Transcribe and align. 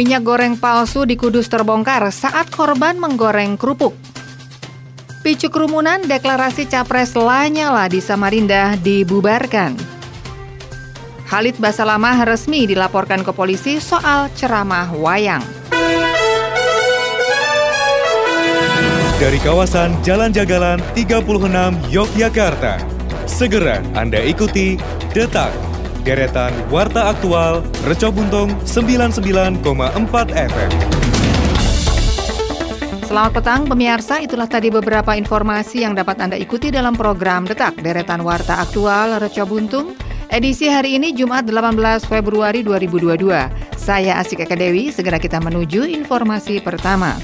Minyak 0.00 0.24
goreng 0.24 0.56
palsu 0.56 1.04
di 1.04 1.12
Kudus 1.12 1.52
terbongkar 1.52 2.08
saat 2.08 2.48
korban 2.48 2.96
menggoreng 2.96 3.60
kerupuk. 3.60 3.92
Picu 5.20 5.52
kerumunan 5.52 6.00
deklarasi 6.00 6.64
Capres 6.72 7.12
Lanyala 7.12 7.84
di 7.84 8.00
Samarinda 8.00 8.80
dibubarkan. 8.80 9.76
Halid 11.28 11.60
Basalamah 11.60 12.16
resmi 12.24 12.64
dilaporkan 12.64 13.20
ke 13.20 13.28
polisi 13.36 13.76
soal 13.76 14.32
ceramah 14.32 14.88
wayang. 14.96 15.44
Dari 19.20 19.36
kawasan 19.44 20.00
Jalan 20.00 20.32
Jagalan 20.32 20.80
36 20.96 21.76
Yogyakarta, 21.92 22.80
segera 23.28 23.84
Anda 23.92 24.24
ikuti 24.24 24.80
Detak 25.12 25.69
deretan 26.02 26.52
Warta 26.72 27.12
Aktual 27.12 27.60
Reco 27.84 28.08
Buntung 28.08 28.56
99,4 28.64 29.60
FM. 30.32 30.72
Selamat 33.10 33.32
petang 33.42 33.66
pemirsa, 33.66 34.22
itulah 34.22 34.46
tadi 34.46 34.70
beberapa 34.70 35.18
informasi 35.18 35.82
yang 35.82 35.98
dapat 35.98 36.22
Anda 36.22 36.38
ikuti 36.38 36.70
dalam 36.70 36.94
program 36.94 37.42
Detak 37.42 37.82
Deretan 37.82 38.22
Warta 38.22 38.62
Aktual 38.62 39.18
Reco 39.18 39.44
Buntung 39.50 39.98
edisi 40.30 40.70
hari 40.70 40.94
ini 40.94 41.10
Jumat 41.10 41.42
18 41.42 42.06
Februari 42.06 42.62
2022. 42.62 43.74
Saya 43.74 44.22
Asik 44.22 44.46
Eka 44.46 44.54
Dewi, 44.54 44.94
segera 44.94 45.18
kita 45.18 45.42
menuju 45.42 45.90
informasi 45.90 46.62
pertama. 46.62 47.18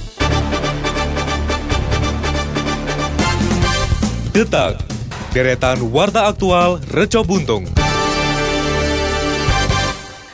Detak 4.34 4.82
Deretan 5.30 5.86
Warta 5.94 6.26
Aktual 6.26 6.82
Reco 6.90 7.22
Buntung. 7.22 7.85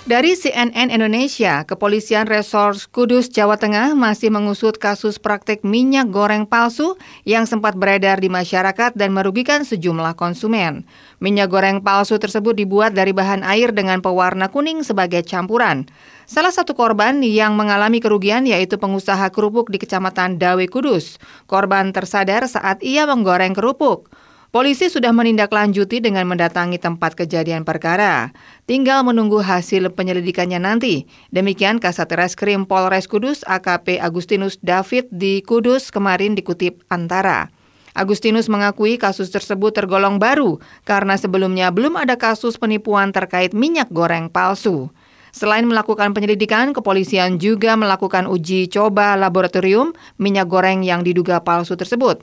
Dari 0.03 0.35
CNN 0.35 0.91
Indonesia, 0.91 1.63
Kepolisian 1.63 2.27
Resort 2.27 2.91
Kudus, 2.91 3.31
Jawa 3.31 3.55
Tengah 3.55 3.95
masih 3.95 4.35
mengusut 4.35 4.75
kasus 4.75 5.23
praktik 5.23 5.63
minyak 5.63 6.11
goreng 6.11 6.43
palsu 6.43 6.99
yang 7.23 7.47
sempat 7.47 7.79
beredar 7.79 8.19
di 8.19 8.27
masyarakat 8.27 8.99
dan 8.99 9.15
merugikan 9.15 9.63
sejumlah 9.63 10.19
konsumen. 10.19 10.83
Minyak 11.23 11.55
goreng 11.55 11.79
palsu 11.87 12.19
tersebut 12.19 12.59
dibuat 12.59 12.99
dari 12.99 13.15
bahan 13.15 13.47
air 13.47 13.71
dengan 13.71 14.03
pewarna 14.03 14.51
kuning 14.51 14.83
sebagai 14.83 15.23
campuran. 15.23 15.87
Salah 16.27 16.51
satu 16.51 16.75
korban 16.75 17.23
yang 17.23 17.55
mengalami 17.55 18.03
kerugian 18.03 18.43
yaitu 18.43 18.83
pengusaha 18.83 19.31
kerupuk 19.31 19.71
di 19.71 19.79
Kecamatan 19.79 20.35
Dawe 20.35 20.67
Kudus. 20.67 21.23
Korban 21.47 21.95
tersadar 21.95 22.51
saat 22.51 22.83
ia 22.83 23.07
menggoreng 23.07 23.55
kerupuk. 23.55 24.11
Polisi 24.53 24.93
sudah 24.93 25.17
menindaklanjuti 25.17 26.05
dengan 26.05 26.29
mendatangi 26.29 26.77
tempat 26.77 27.17
kejadian 27.17 27.65
perkara. 27.65 28.37
Tinggal 28.69 29.01
menunggu 29.01 29.41
hasil 29.41 29.89
penyelidikannya 29.97 30.61
nanti. 30.61 31.09
Demikian 31.33 31.81
Kasat 31.81 32.13
Reskrim 32.13 32.69
Polres 32.69 33.09
Kudus 33.09 33.49
AKP 33.49 33.97
Agustinus 33.97 34.61
David 34.61 35.09
di 35.09 35.41
Kudus 35.41 35.89
kemarin 35.89 36.37
dikutip 36.37 36.85
Antara. 36.93 37.49
Agustinus 37.97 38.53
mengakui 38.53 39.01
kasus 39.01 39.33
tersebut 39.33 39.73
tergolong 39.73 40.21
baru 40.21 40.61
karena 40.85 41.17
sebelumnya 41.17 41.73
belum 41.73 41.97
ada 41.97 42.21
kasus 42.21 42.61
penipuan 42.61 43.09
terkait 43.09 43.57
minyak 43.57 43.89
goreng 43.89 44.29
palsu. 44.29 44.93
Selain 45.33 45.65
melakukan 45.65 46.13
penyelidikan, 46.13 46.77
kepolisian 46.77 47.41
juga 47.41 47.73
melakukan 47.73 48.29
uji 48.29 48.69
coba 48.69 49.17
laboratorium 49.17 49.97
minyak 50.21 50.45
goreng 50.45 50.85
yang 50.85 51.01
diduga 51.01 51.41
palsu 51.41 51.73
tersebut. 51.73 52.21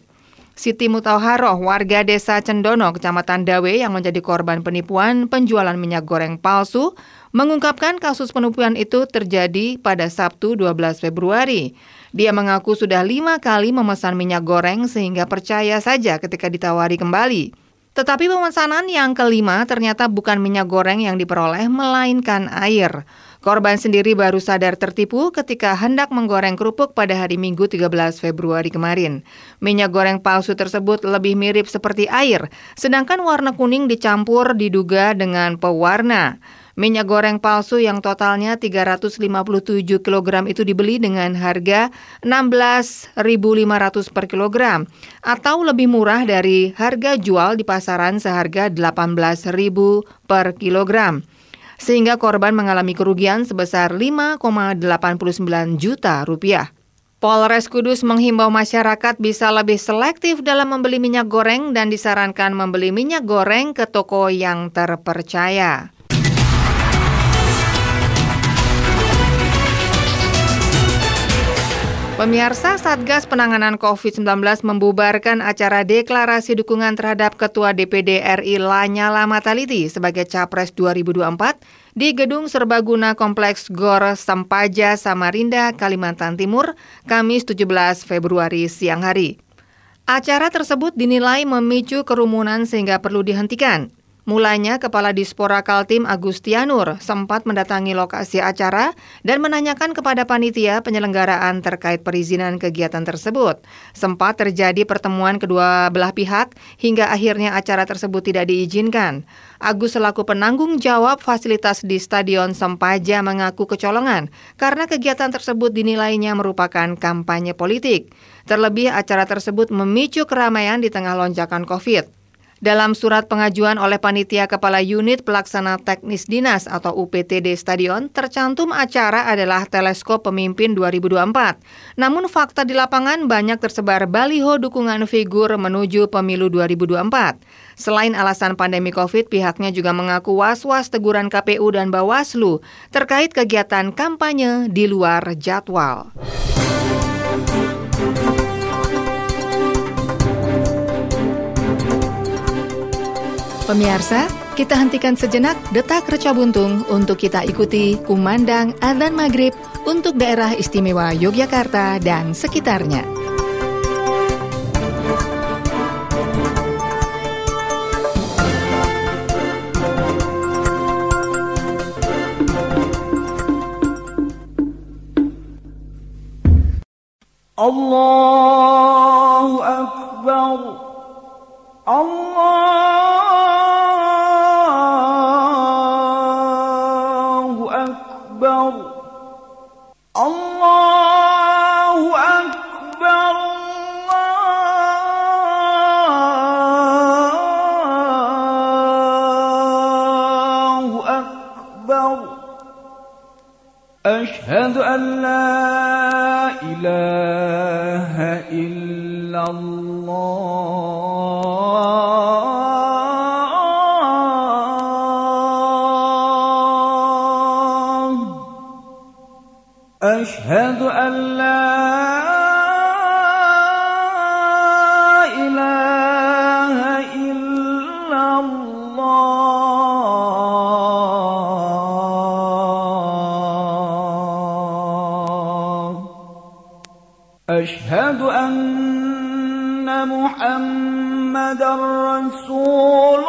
Siti 0.59 0.91
Mutauharoh, 0.91 1.55
warga 1.63 2.03
desa 2.03 2.35
Cendono, 2.43 2.91
kecamatan 2.91 3.47
Dawe 3.47 3.79
yang 3.79 3.95
menjadi 3.95 4.19
korban 4.19 4.59
penipuan 4.59 5.31
penjualan 5.31 5.79
minyak 5.79 6.03
goreng 6.03 6.35
palsu, 6.35 6.99
mengungkapkan 7.31 7.95
kasus 7.95 8.35
penipuan 8.35 8.75
itu 8.75 9.07
terjadi 9.07 9.79
pada 9.79 10.11
Sabtu 10.11 10.59
12 10.59 10.99
Februari. 10.99 11.79
Dia 12.11 12.35
mengaku 12.35 12.75
sudah 12.75 13.07
lima 13.07 13.39
kali 13.39 13.71
memesan 13.71 14.19
minyak 14.19 14.43
goreng 14.43 14.83
sehingga 14.91 15.31
percaya 15.31 15.79
saja 15.79 16.19
ketika 16.19 16.51
ditawari 16.51 16.99
kembali. 16.99 17.55
Tetapi 17.95 18.27
pemesanan 18.27 18.91
yang 18.91 19.15
kelima 19.15 19.63
ternyata 19.63 20.11
bukan 20.11 20.43
minyak 20.43 20.67
goreng 20.67 20.99
yang 20.99 21.15
diperoleh, 21.15 21.71
melainkan 21.71 22.51
air. 22.51 23.07
Korban 23.39 23.79
sendiri 23.79 24.19
baru 24.19 24.43
sadar 24.43 24.75
tertipu 24.75 25.31
ketika 25.31 25.71
hendak 25.71 26.11
menggoreng 26.11 26.59
kerupuk 26.59 26.91
pada 26.91 27.15
hari 27.15 27.39
Minggu 27.39 27.71
13 27.71 27.87
Februari 28.19 28.67
kemarin. 28.67 29.23
Minyak 29.63 29.95
goreng 29.95 30.19
palsu 30.19 30.59
tersebut 30.59 31.07
lebih 31.07 31.39
mirip 31.39 31.71
seperti 31.71 32.11
air, 32.11 32.51
sedangkan 32.75 33.23
warna 33.23 33.55
kuning 33.55 33.87
dicampur 33.87 34.59
diduga 34.59 35.15
dengan 35.15 35.55
pewarna. 35.55 36.35
Minyak 36.75 37.07
goreng 37.07 37.39
palsu 37.39 37.79
yang 37.79 38.03
totalnya 38.03 38.59
357 38.59 39.23
kg 40.03 40.27
itu 40.43 40.67
dibeli 40.67 40.99
dengan 40.99 41.31
harga 41.39 41.95
16.500 42.27 43.23
per 44.11 44.27
kilogram 44.27 44.83
atau 45.23 45.63
lebih 45.63 45.87
murah 45.87 46.27
dari 46.27 46.75
harga 46.75 47.15
jual 47.15 47.55
di 47.55 47.63
pasaran 47.63 48.19
seharga 48.19 48.67
18.000 48.67 49.47
per 50.27 50.59
kilogram 50.59 51.23
sehingga 51.79 52.19
korban 52.19 52.53
mengalami 52.53 52.93
kerugian 52.93 53.47
sebesar 53.47 53.95
5,89 53.95 54.83
juta 55.79 56.27
rupiah. 56.27 56.69
Polres 57.19 57.67
Kudus 57.67 57.99
menghimbau 58.07 58.47
masyarakat 58.47 59.19
bisa 59.19 59.51
lebih 59.51 59.75
selektif 59.75 60.39
dalam 60.39 60.71
membeli 60.71 61.03
minyak 61.03 61.27
goreng 61.27 61.75
dan 61.75 61.91
disarankan 61.91 62.55
membeli 62.55 62.95
minyak 62.95 63.27
goreng 63.27 63.75
ke 63.75 63.83
toko 63.91 64.31
yang 64.31 64.71
terpercaya. 64.71 65.91
Pemirsa 72.19 72.75
Satgas 72.75 73.23
Penanganan 73.23 73.79
COVID-19 73.79 74.43
membubarkan 74.67 75.39
acara 75.39 75.87
deklarasi 75.87 76.51
dukungan 76.59 76.99
terhadap 76.99 77.39
Ketua 77.39 77.71
DPD 77.71 78.19
RI 78.43 78.59
Lanyala 78.59 79.23
Mataliti 79.23 79.87
sebagai 79.87 80.27
Capres 80.27 80.75
2024 80.75 81.63
di 81.95 82.11
Gedung 82.11 82.51
Serbaguna 82.51 83.15
Kompleks 83.15 83.71
Gor 83.71 84.03
Sampaja, 84.19 84.99
Samarinda, 84.99 85.71
Kalimantan 85.71 86.35
Timur, 86.35 86.75
Kamis 87.07 87.47
17 87.47 88.03
Februari 88.03 88.67
siang 88.67 88.99
hari. 88.99 89.39
Acara 90.03 90.51
tersebut 90.51 90.91
dinilai 90.99 91.47
memicu 91.47 92.03
kerumunan 92.03 92.67
sehingga 92.67 92.99
perlu 92.99 93.23
dihentikan. 93.23 93.95
Mulanya 94.27 94.83
Kepala 94.83 95.15
Dispora 95.15 95.63
Kaltim 95.63 96.03
Agustianur 96.03 96.99
sempat 96.99 97.47
mendatangi 97.47 97.95
lokasi 97.95 98.43
acara 98.43 98.91
dan 99.23 99.39
menanyakan 99.39 99.95
kepada 99.95 100.27
panitia 100.27 100.83
penyelenggaraan 100.83 101.63
terkait 101.63 102.03
perizinan 102.03 102.59
kegiatan 102.59 103.07
tersebut. 103.07 103.63
Sempat 103.95 104.43
terjadi 104.43 104.83
pertemuan 104.83 105.39
kedua 105.39 105.87
belah 105.87 106.11
pihak 106.11 106.51
hingga 106.75 107.07
akhirnya 107.15 107.55
acara 107.55 107.87
tersebut 107.87 108.27
tidak 108.27 108.51
diizinkan. 108.51 109.23
Agus 109.63 109.95
selaku 109.95 110.27
penanggung 110.27 110.83
jawab 110.83 111.23
fasilitas 111.23 111.87
di 111.87 111.95
Stadion 111.95 112.51
Sempaja 112.51 113.23
mengaku 113.23 113.71
kecolongan 113.71 114.35
karena 114.59 114.83
kegiatan 114.83 115.31
tersebut 115.31 115.71
dinilainya 115.71 116.35
merupakan 116.35 116.91
kampanye 116.99 117.55
politik. 117.55 118.11
Terlebih 118.51 118.91
acara 118.91 119.23
tersebut 119.23 119.71
memicu 119.71 120.27
keramaian 120.27 120.83
di 120.83 120.91
tengah 120.91 121.15
lonjakan 121.15 121.63
COVID. 121.63 122.18
Dalam 122.59 122.91
surat 122.91 123.31
pengajuan 123.31 123.79
oleh 123.79 124.03
Panitia 124.03 124.43
Kepala 124.43 124.83
Unit 124.83 125.23
Pelaksana 125.23 125.79
Teknis 125.79 126.27
Dinas 126.27 126.67
atau 126.67 126.91
UPTD 126.91 127.55
Stadion, 127.55 128.11
tercantum 128.11 128.75
acara 128.75 129.31
adalah 129.31 129.63
Teleskop 129.63 130.27
Pemimpin 130.27 130.75
2024. 130.75 131.63
Namun 131.95 132.27
fakta 132.27 132.67
di 132.67 132.75
lapangan 132.75 133.31
banyak 133.31 133.63
tersebar 133.63 134.11
baliho 134.11 134.59
dukungan 134.59 135.07
figur 135.07 135.55
menuju 135.55 136.11
pemilu 136.11 136.51
2024. 136.51 137.39
Selain 137.79 138.11
alasan 138.11 138.59
pandemi 138.59 138.91
COVID, 138.91 139.31
pihaknya 139.31 139.71
juga 139.71 139.95
mengaku 139.95 140.35
was-was 140.35 140.91
teguran 140.91 141.31
KPU 141.31 141.71
dan 141.71 141.95
Bawaslu 141.95 142.59
terkait 142.91 143.31
kegiatan 143.31 143.95
kampanye 143.95 144.67
di 144.67 144.83
luar 144.83 145.23
jadwal. 145.39 146.11
Pemirsa, 153.69 154.25
kita 154.57 154.73
hentikan 154.73 155.13
sejenak 155.13 155.53
detak 155.69 156.09
reca 156.09 156.33
buntung 156.33 156.81
untuk 156.89 157.21
kita 157.21 157.45
ikuti 157.45 158.01
kumandang 158.01 158.73
adzan 158.81 159.13
maghrib 159.13 159.53
untuk 159.85 160.17
daerah 160.17 160.57
istimewa 160.57 161.13
Yogyakarta 161.13 162.01
dan 162.01 162.33
sekitarnya. 162.33 163.05
Allahu 177.53 179.38
أشهد 237.49 238.21
أن 238.21 240.07
محمدا 240.07 241.75
رسول 241.75 243.23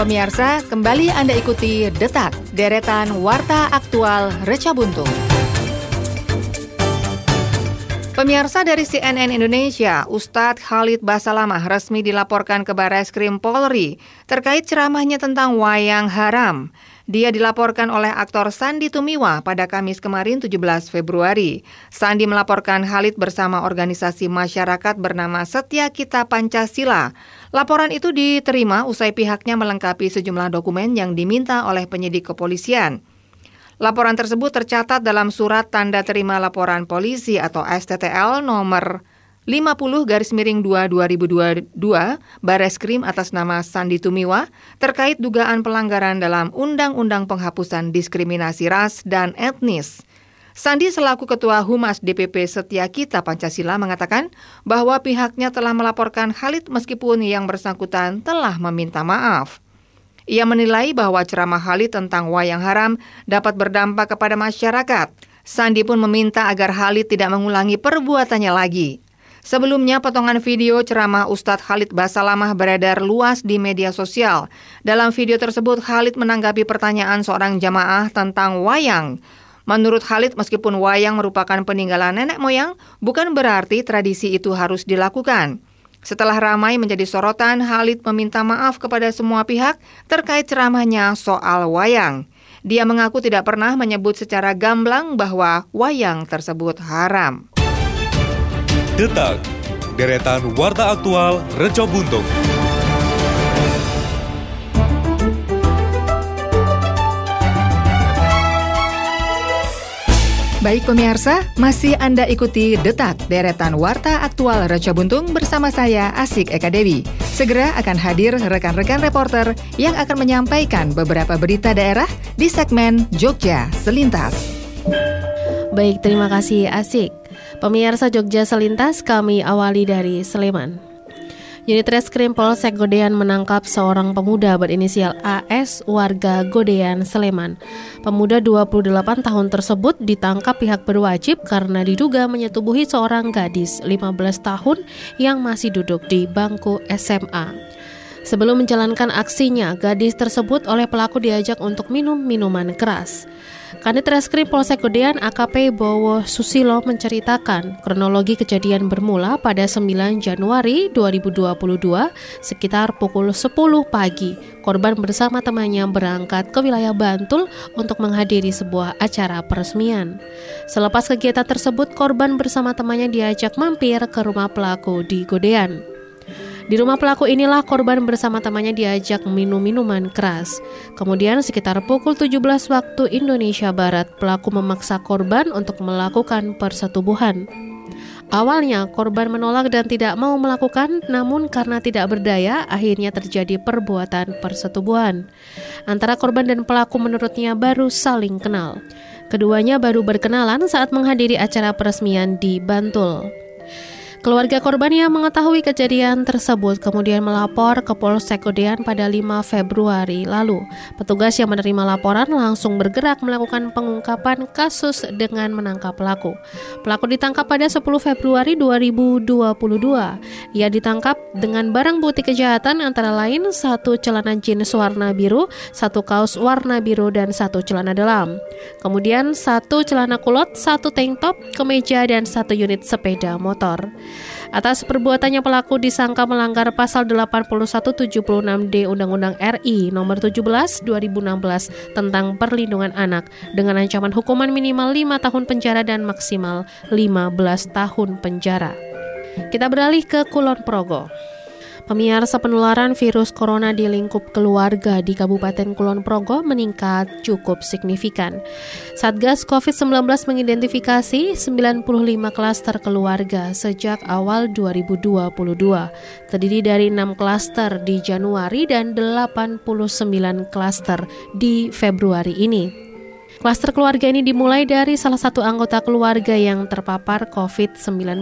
Pemirsa, 0.00 0.64
kembali 0.64 1.12
Anda 1.12 1.36
ikuti 1.36 1.92
Detak, 1.92 2.32
deretan 2.56 3.20
Warta 3.20 3.68
Aktual 3.68 4.32
Reca 4.48 4.72
Buntung. 4.72 5.04
Pemirsa 8.16 8.64
dari 8.64 8.88
CNN 8.88 9.28
Indonesia, 9.28 10.08
Ustadz 10.08 10.64
Khalid 10.64 11.04
Basalamah 11.04 11.68
resmi 11.68 12.00
dilaporkan 12.00 12.64
ke 12.64 12.72
Barai 12.72 13.04
Skrim 13.04 13.36
Polri 13.44 14.00
terkait 14.24 14.64
ceramahnya 14.64 15.20
tentang 15.20 15.60
wayang 15.60 16.08
haram. 16.08 16.72
Dia 17.10 17.34
dilaporkan 17.34 17.90
oleh 17.90 18.14
aktor 18.14 18.54
Sandi 18.54 18.86
Tumiwa 18.86 19.42
pada 19.42 19.66
Kamis 19.66 19.98
kemarin 19.98 20.38
17 20.38 20.54
Februari. 20.94 21.66
Sandi 21.90 22.22
melaporkan 22.22 22.86
Khalid 22.86 23.18
bersama 23.18 23.66
organisasi 23.66 24.30
masyarakat 24.30 24.94
bernama 24.94 25.42
Setia 25.42 25.90
Kita 25.90 26.30
Pancasila. 26.30 27.10
Laporan 27.50 27.90
itu 27.90 28.14
diterima 28.14 28.86
usai 28.86 29.10
pihaknya 29.10 29.58
melengkapi 29.58 30.06
sejumlah 30.06 30.54
dokumen 30.54 30.94
yang 30.94 31.18
diminta 31.18 31.66
oleh 31.66 31.82
penyidik 31.90 32.30
kepolisian. 32.30 33.02
Laporan 33.82 34.14
tersebut 34.14 34.54
tercatat 34.54 35.02
dalam 35.02 35.34
surat 35.34 35.66
tanda 35.66 36.06
terima 36.06 36.38
laporan 36.38 36.86
polisi 36.86 37.42
atau 37.42 37.66
STTL 37.66 38.38
nomor 38.38 39.02
50 39.50 40.04
garis 40.06 40.30
miring 40.30 40.62
2 40.62 40.92
2022 40.94 41.74
Bareskrim 42.44 43.02
atas 43.02 43.34
nama 43.34 43.64
Sandi 43.66 43.98
Tumiwa 43.98 44.46
terkait 44.78 45.18
dugaan 45.18 45.66
pelanggaran 45.66 46.22
dalam 46.22 46.54
Undang-Undang 46.54 47.26
Penghapusan 47.26 47.90
Diskriminasi 47.90 48.70
Ras 48.70 49.02
dan 49.02 49.34
Etnis. 49.34 50.06
Sandi 50.60 50.92
selaku 50.92 51.24
Ketua 51.24 51.64
Humas 51.64 52.04
DPP 52.04 52.44
Setia 52.44 52.84
Kita 52.92 53.24
Pancasila 53.24 53.80
mengatakan 53.80 54.28
bahwa 54.60 54.92
pihaknya 55.00 55.48
telah 55.48 55.72
melaporkan 55.72 56.36
Khalid 56.36 56.68
meskipun 56.68 57.24
yang 57.24 57.48
bersangkutan 57.48 58.20
telah 58.20 58.60
meminta 58.60 59.00
maaf. 59.00 59.64
Ia 60.28 60.44
menilai 60.44 60.92
bahwa 60.92 61.24
ceramah 61.24 61.64
Khalid 61.64 61.96
tentang 61.96 62.28
wayang 62.28 62.60
haram 62.60 63.00
dapat 63.24 63.56
berdampak 63.56 64.12
kepada 64.12 64.36
masyarakat. 64.36 65.08
Sandi 65.48 65.80
pun 65.80 65.96
meminta 65.96 66.52
agar 66.52 66.76
Khalid 66.76 67.08
tidak 67.08 67.32
mengulangi 67.32 67.80
perbuatannya 67.80 68.52
lagi. 68.52 69.00
Sebelumnya, 69.40 70.04
potongan 70.04 70.44
video 70.44 70.84
ceramah 70.84 71.24
Ustadz 71.32 71.64
Khalid 71.64 71.96
Basalamah 71.96 72.52
beredar 72.52 73.00
luas 73.00 73.40
di 73.40 73.56
media 73.56 73.96
sosial. 73.96 74.52
Dalam 74.84 75.08
video 75.08 75.40
tersebut, 75.40 75.80
Khalid 75.80 76.20
menanggapi 76.20 76.68
pertanyaan 76.68 77.24
seorang 77.24 77.56
jamaah 77.56 78.12
tentang 78.12 78.60
wayang. 78.60 79.24
Menurut 79.68 80.00
Khalid, 80.04 80.36
meskipun 80.36 80.78
wayang 80.80 81.20
merupakan 81.20 81.60
peninggalan 81.64 82.16
nenek 82.16 82.40
moyang, 82.40 82.76
bukan 83.04 83.36
berarti 83.36 83.84
tradisi 83.84 84.32
itu 84.32 84.56
harus 84.56 84.84
dilakukan. 84.88 85.60
Setelah 86.00 86.40
ramai 86.40 86.80
menjadi 86.80 87.04
sorotan, 87.04 87.60
Khalid 87.60 88.00
meminta 88.08 88.40
maaf 88.40 88.80
kepada 88.80 89.12
semua 89.12 89.44
pihak 89.44 89.76
terkait 90.08 90.48
ceramahnya 90.48 91.12
soal 91.12 91.68
wayang. 91.68 92.24
Dia 92.64 92.84
mengaku 92.88 93.24
tidak 93.24 93.48
pernah 93.48 93.76
menyebut 93.76 94.16
secara 94.16 94.52
gamblang 94.56 95.16
bahwa 95.16 95.68
wayang 95.72 96.24
tersebut 96.28 96.80
haram. 96.80 97.48
Detak, 98.96 99.40
deretan 99.96 100.52
warta 100.56 100.92
aktual 100.92 101.40
Reco 101.56 101.88
Buntung. 101.88 102.24
Baik 110.60 110.92
pemirsa, 110.92 111.40
masih 111.56 111.96
Anda 111.96 112.28
ikuti 112.28 112.76
Detak, 112.76 113.16
deretan 113.32 113.80
Warta 113.80 114.20
Aktual 114.20 114.68
Raja 114.68 114.92
Buntung 114.92 115.32
bersama 115.32 115.72
saya 115.72 116.12
Asik 116.12 116.52
Eka 116.52 116.68
Dewi. 116.68 117.00
Segera 117.32 117.72
akan 117.80 117.96
hadir 117.96 118.36
rekan-rekan 118.36 119.00
reporter 119.00 119.56
yang 119.80 119.96
akan 119.96 120.20
menyampaikan 120.20 120.92
beberapa 120.92 121.40
berita 121.40 121.72
daerah 121.72 122.04
di 122.36 122.52
segmen 122.52 123.08
Jogja 123.08 123.72
Selintas. 123.72 124.36
Baik, 125.72 126.04
terima 126.04 126.28
kasih 126.28 126.68
Asik. 126.68 127.08
Pemirsa 127.64 128.12
Jogja 128.12 128.44
Selintas, 128.44 129.00
kami 129.00 129.40
awali 129.40 129.88
dari 129.88 130.20
Sleman. 130.20 130.89
Unit 131.68 131.84
Reskrim 131.92 132.32
Polsek 132.32 132.80
Godean 132.80 133.12
menangkap 133.12 133.68
seorang 133.68 134.16
pemuda 134.16 134.56
berinisial 134.56 135.12
AS 135.20 135.84
warga 135.84 136.40
Godean, 136.48 137.04
Sleman. 137.04 137.60
Pemuda 138.00 138.40
28 138.40 139.20
tahun 139.20 139.52
tersebut 139.52 140.00
ditangkap 140.00 140.56
pihak 140.56 140.88
berwajib 140.88 141.44
karena 141.44 141.84
diduga 141.84 142.24
menyetubuhi 142.24 142.88
seorang 142.88 143.28
gadis 143.28 143.84
15 143.84 144.00
tahun 144.40 144.80
yang 145.20 145.44
masih 145.44 145.68
duduk 145.68 146.00
di 146.08 146.24
bangku 146.24 146.80
SMA. 146.96 147.52
Sebelum 148.24 148.64
menjalankan 148.64 149.12
aksinya, 149.12 149.76
gadis 149.76 150.16
tersebut 150.16 150.64
oleh 150.64 150.88
pelaku 150.88 151.20
diajak 151.20 151.60
untuk 151.60 151.92
minum 151.92 152.16
minuman 152.16 152.72
keras. 152.72 153.28
Kanit 153.78 154.02
Reskrim 154.10 154.50
Polsek 154.50 154.82
Gedean 154.82 155.14
AKP 155.22 155.70
Bowo 155.70 156.26
Susilo 156.26 156.82
menceritakan 156.82 157.78
kronologi 157.86 158.34
kejadian 158.34 158.90
bermula 158.90 159.38
pada 159.38 159.62
9 159.62 160.18
Januari 160.18 160.90
2022 160.90 161.54
sekitar 162.42 162.98
pukul 162.98 163.30
10 163.30 163.54
pagi. 163.86 164.34
Korban 164.66 164.98
bersama 164.98 165.38
temannya 165.38 165.86
berangkat 165.86 166.50
ke 166.50 166.58
wilayah 166.58 166.90
Bantul 166.90 167.46
untuk 167.78 168.02
menghadiri 168.02 168.50
sebuah 168.50 168.98
acara 168.98 169.38
peresmian. 169.46 170.18
Selepas 170.66 171.06
kegiatan 171.06 171.46
tersebut, 171.46 171.94
korban 171.94 172.34
bersama 172.34 172.74
temannya 172.74 173.06
diajak 173.06 173.54
mampir 173.54 174.02
ke 174.10 174.20
rumah 174.26 174.50
pelaku 174.50 175.06
di 175.06 175.22
Godean. 175.22 175.99
Di 176.70 176.78
rumah 176.78 176.94
pelaku 176.94 177.26
inilah 177.26 177.66
korban 177.66 178.06
bersama 178.06 178.38
temannya 178.38 178.70
diajak 178.70 179.26
minum 179.26 179.58
minuman 179.58 180.06
keras. 180.06 180.62
Kemudian 180.94 181.42
sekitar 181.42 181.82
pukul 181.82 182.14
17 182.14 182.38
waktu 182.70 183.10
Indonesia 183.10 183.74
Barat, 183.74 184.06
pelaku 184.22 184.54
memaksa 184.54 185.02
korban 185.02 185.50
untuk 185.50 185.82
melakukan 185.82 186.54
persetubuhan. 186.54 187.50
Awalnya 188.30 188.86
korban 188.94 189.34
menolak 189.34 189.74
dan 189.74 189.90
tidak 189.90 190.14
mau 190.14 190.38
melakukan, 190.38 191.02
namun 191.10 191.50
karena 191.50 191.82
tidak 191.82 192.06
berdaya, 192.06 192.62
akhirnya 192.70 193.10
terjadi 193.10 193.58
perbuatan 193.58 194.38
persetubuhan. 194.38 195.26
Antara 195.90 196.14
korban 196.14 196.46
dan 196.46 196.62
pelaku 196.62 197.02
menurutnya 197.02 197.58
baru 197.58 197.90
saling 197.90 198.38
kenal. 198.38 198.78
Keduanya 199.26 199.82
baru 199.82 200.06
berkenalan 200.06 200.70
saat 200.70 200.94
menghadiri 200.94 201.34
acara 201.34 201.74
peresmian 201.74 202.38
di 202.38 202.62
Bantul. 202.62 203.39
Keluarga 204.20 204.60
korban 204.60 204.92
yang 204.92 205.16
mengetahui 205.16 205.64
kejadian 205.64 206.28
tersebut 206.28 206.76
kemudian 206.76 207.24
melapor 207.24 207.80
ke 207.80 207.96
Polsek 207.96 208.44
Kodean 208.44 208.84
pada 208.84 209.08
5 209.08 209.16
Februari 209.40 210.28
lalu. 210.28 210.60
Petugas 211.00 211.40
yang 211.40 211.48
menerima 211.48 211.96
laporan 211.96 212.28
langsung 212.28 212.76
bergerak 212.76 213.24
melakukan 213.24 213.72
pengungkapan 213.72 214.44
kasus 214.52 215.08
dengan 215.16 215.56
menangkap 215.56 215.96
pelaku. 215.96 216.36
Pelaku 216.84 217.16
ditangkap 217.16 217.48
pada 217.48 217.64
10 217.64 217.80
Februari 217.80 218.60
2022. 218.60 219.24
Ia 220.52 220.68
ditangkap 220.68 221.16
dengan 221.40 221.72
barang 221.72 222.04
bukti 222.04 222.20
kejahatan 222.20 222.84
antara 222.84 223.16
lain 223.16 223.48
satu 223.48 223.96
celana 223.96 224.36
jeans 224.36 224.76
warna 224.76 225.16
biru, 225.16 225.48
satu 225.72 226.04
kaos 226.04 226.36
warna 226.36 226.84
biru 226.84 227.08
dan 227.08 227.32
satu 227.32 227.64
celana 227.64 227.96
dalam. 227.96 228.36
Kemudian 228.84 229.32
satu 229.32 229.80
celana 229.80 230.20
kulot, 230.20 230.60
satu 230.60 230.92
tank 230.92 231.24
top, 231.24 231.40
kemeja 231.56 232.04
dan 232.04 232.28
satu 232.28 232.52
unit 232.52 232.84
sepeda 232.84 233.40
motor. 233.40 233.80
Atas 234.50 234.82
perbuatannya 234.82 235.46
pelaku 235.46 235.78
disangka 235.78 236.26
melanggar 236.26 236.74
pasal 236.74 237.06
8176D 237.06 238.82
Undang-Undang 238.82 239.38
RI 239.38 239.94
nomor 239.94 240.18
17 240.18 240.42
2016 240.82 241.94
tentang 241.94 242.34
perlindungan 242.34 242.90
anak 242.98 243.30
dengan 243.54 243.78
ancaman 243.78 244.10
hukuman 244.10 244.50
minimal 244.50 244.90
5 244.90 245.22
tahun 245.22 245.42
penjara 245.46 245.86
dan 245.86 246.02
maksimal 246.02 246.66
15 246.90 247.38
tahun 247.70 248.18
penjara. 248.18 248.74
Kita 249.54 249.70
beralih 249.70 250.02
ke 250.02 250.26
Kulon 250.26 250.66
Progo. 250.66 251.06
Pemirsa 251.90 252.38
penularan 252.38 252.94
virus 252.94 253.34
corona 253.34 253.74
di 253.74 253.82
lingkup 253.82 254.30
keluarga 254.30 255.02
di 255.02 255.10
Kabupaten 255.10 255.74
Kulon 255.74 256.06
Progo 256.06 256.38
meningkat 256.38 257.26
cukup 257.26 257.66
signifikan. 257.66 258.38
Satgas 258.94 259.42
COVID-19 259.42 260.06
mengidentifikasi 260.06 261.34
95 261.34 261.82
klaster 262.30 262.78
keluarga 262.78 263.50
sejak 263.50 263.98
awal 264.06 264.46
2022, 264.54 265.34
terdiri 266.30 266.62
dari 266.62 266.94
6 266.94 267.18
klaster 267.18 267.82
di 267.82 267.98
Januari 267.98 268.70
dan 268.70 268.94
89 268.94 270.46
klaster 270.54 271.02
di 271.34 271.74
Februari 271.74 272.38
ini. 272.38 272.89
Klaster 273.40 273.72
keluarga 273.72 274.04
ini 274.04 274.20
dimulai 274.20 274.68
dari 274.68 275.00
salah 275.00 275.16
satu 275.16 275.40
anggota 275.40 275.80
keluarga 275.80 276.36
yang 276.36 276.68
terpapar 276.68 277.24
COVID-19. 277.32 278.20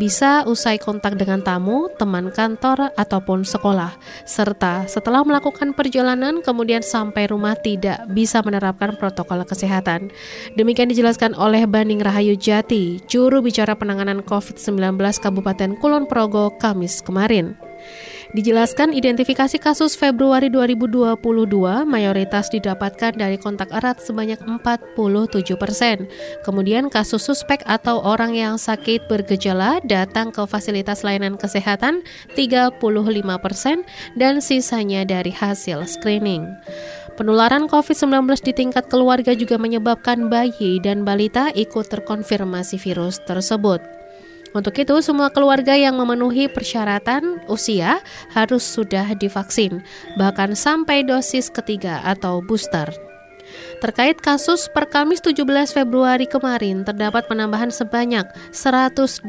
Bisa 0.00 0.48
usai 0.48 0.80
kontak 0.80 1.20
dengan 1.20 1.44
tamu, 1.44 1.92
teman 2.00 2.32
kantor, 2.32 2.88
ataupun 2.96 3.44
sekolah. 3.44 4.00
Serta 4.24 4.88
setelah 4.88 5.28
melakukan 5.28 5.76
perjalanan 5.76 6.40
kemudian 6.40 6.80
sampai 6.80 7.28
rumah 7.28 7.52
tidak 7.52 8.00
bisa 8.16 8.40
menerapkan 8.40 8.96
protokol 8.96 9.44
kesehatan. 9.44 10.08
Demikian 10.56 10.88
dijelaskan 10.88 11.36
oleh 11.36 11.68
Banding 11.68 12.00
Rahayu 12.00 12.32
Jati, 12.32 12.96
juru 13.12 13.44
bicara 13.44 13.76
penanganan 13.76 14.24
COVID-19 14.24 14.96
Kabupaten 15.20 15.76
Kulon 15.76 16.08
Progo, 16.08 16.56
Kamis 16.56 17.04
kemarin. 17.04 17.60
Dijelaskan 18.30 18.94
identifikasi 18.94 19.58
kasus 19.58 19.98
Februari 19.98 20.46
2022 20.54 21.18
mayoritas 21.82 22.46
didapatkan 22.46 23.10
dari 23.18 23.34
kontak 23.34 23.74
erat 23.74 23.98
sebanyak 23.98 24.38
47 24.46 25.58
persen. 25.58 26.06
Kemudian 26.46 26.86
kasus 26.94 27.26
suspek 27.26 27.58
atau 27.66 27.98
orang 27.98 28.38
yang 28.38 28.54
sakit 28.54 29.10
bergejala 29.10 29.82
datang 29.82 30.30
ke 30.30 30.46
fasilitas 30.46 31.02
layanan 31.02 31.34
kesehatan 31.34 32.06
35 32.38 32.78
persen 33.42 33.82
dan 34.14 34.38
sisanya 34.38 35.02
dari 35.02 35.34
hasil 35.34 35.90
screening. 35.90 36.46
Penularan 37.18 37.66
COVID-19 37.66 38.46
di 38.46 38.54
tingkat 38.54 38.86
keluarga 38.86 39.34
juga 39.34 39.58
menyebabkan 39.58 40.30
bayi 40.30 40.78
dan 40.78 41.02
balita 41.02 41.50
ikut 41.50 41.90
terkonfirmasi 41.90 42.78
virus 42.78 43.18
tersebut. 43.26 43.99
Untuk 44.50 44.74
itu, 44.78 44.98
semua 44.98 45.30
keluarga 45.30 45.78
yang 45.78 45.94
memenuhi 45.94 46.50
persyaratan 46.50 47.46
usia 47.46 48.02
harus 48.34 48.66
sudah 48.66 49.14
divaksin, 49.14 49.82
bahkan 50.18 50.58
sampai 50.58 51.06
dosis 51.06 51.50
ketiga 51.50 52.02
atau 52.02 52.42
booster. 52.42 53.09
Terkait 53.80 54.16
kasus 54.20 54.68
per 54.72 54.88
Kamis 54.92 55.24
17 55.24 55.44
Februari 55.72 56.28
kemarin 56.28 56.84
terdapat 56.84 57.26
penambahan 57.26 57.72
sebanyak 57.72 58.28
180 58.52 59.24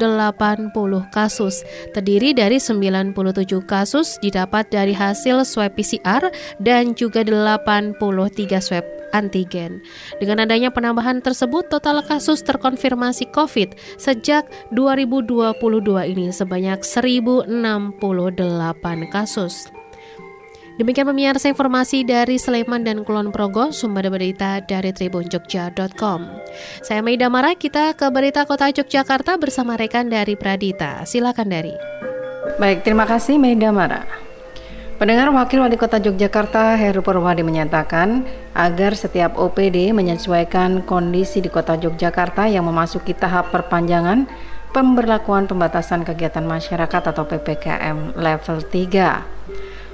kasus, 1.10 1.64
terdiri 1.96 2.36
dari 2.36 2.60
97 2.60 3.16
kasus 3.64 4.20
didapat 4.20 4.68
dari 4.70 4.92
hasil 4.92 5.44
swab 5.48 5.74
PCR 5.76 6.30
dan 6.60 6.94
juga 6.94 7.24
83 7.24 7.98
swab 8.60 8.86
antigen. 9.12 9.84
Dengan 10.18 10.48
adanya 10.48 10.72
penambahan 10.72 11.20
tersebut, 11.20 11.68
total 11.68 12.02
kasus 12.04 12.42
terkonfirmasi 12.44 13.30
COVID 13.36 13.76
sejak 14.00 14.48
2022 14.74 15.60
ini 16.12 16.32
sebanyak 16.32 16.82
1068 16.82 17.52
kasus. 19.12 19.81
Demikian 20.82 21.14
pemirsa 21.14 21.46
informasi 21.46 22.02
dari 22.02 22.42
Sleman 22.42 22.82
dan 22.82 23.06
Kulon 23.06 23.30
Progo, 23.30 23.70
sumber 23.70 24.10
berita 24.10 24.66
dari 24.66 24.90
tribunjogja.com. 24.90 26.20
Saya 26.82 27.06
Maida 27.06 27.30
Mara, 27.30 27.54
kita 27.54 27.94
ke 27.94 28.10
berita 28.10 28.50
kota 28.50 28.74
Yogyakarta 28.74 29.38
bersama 29.38 29.78
rekan 29.78 30.10
dari 30.10 30.34
Pradita. 30.34 31.06
Silakan 31.06 31.54
dari. 31.54 31.78
Baik, 32.58 32.82
terima 32.82 33.06
kasih 33.06 33.38
Maida 33.38 33.70
Mara. 33.70 34.10
Pendengar 34.98 35.30
Wakil 35.30 35.62
Wali 35.62 35.78
Kota 35.78 36.02
Yogyakarta 36.02 36.74
Heru 36.74 37.06
Purwadi 37.06 37.46
menyatakan 37.46 38.26
agar 38.58 38.98
setiap 38.98 39.38
OPD 39.38 39.94
menyesuaikan 39.94 40.82
kondisi 40.82 41.46
di 41.46 41.54
Kota 41.54 41.78
Yogyakarta 41.78 42.50
yang 42.50 42.66
memasuki 42.66 43.14
tahap 43.14 43.54
perpanjangan 43.54 44.26
pemberlakuan 44.74 45.46
pembatasan 45.46 46.02
kegiatan 46.02 46.42
masyarakat 46.42 47.02
atau 47.06 47.22
PPKM 47.30 48.18
level 48.18 48.66
3. 48.66 49.41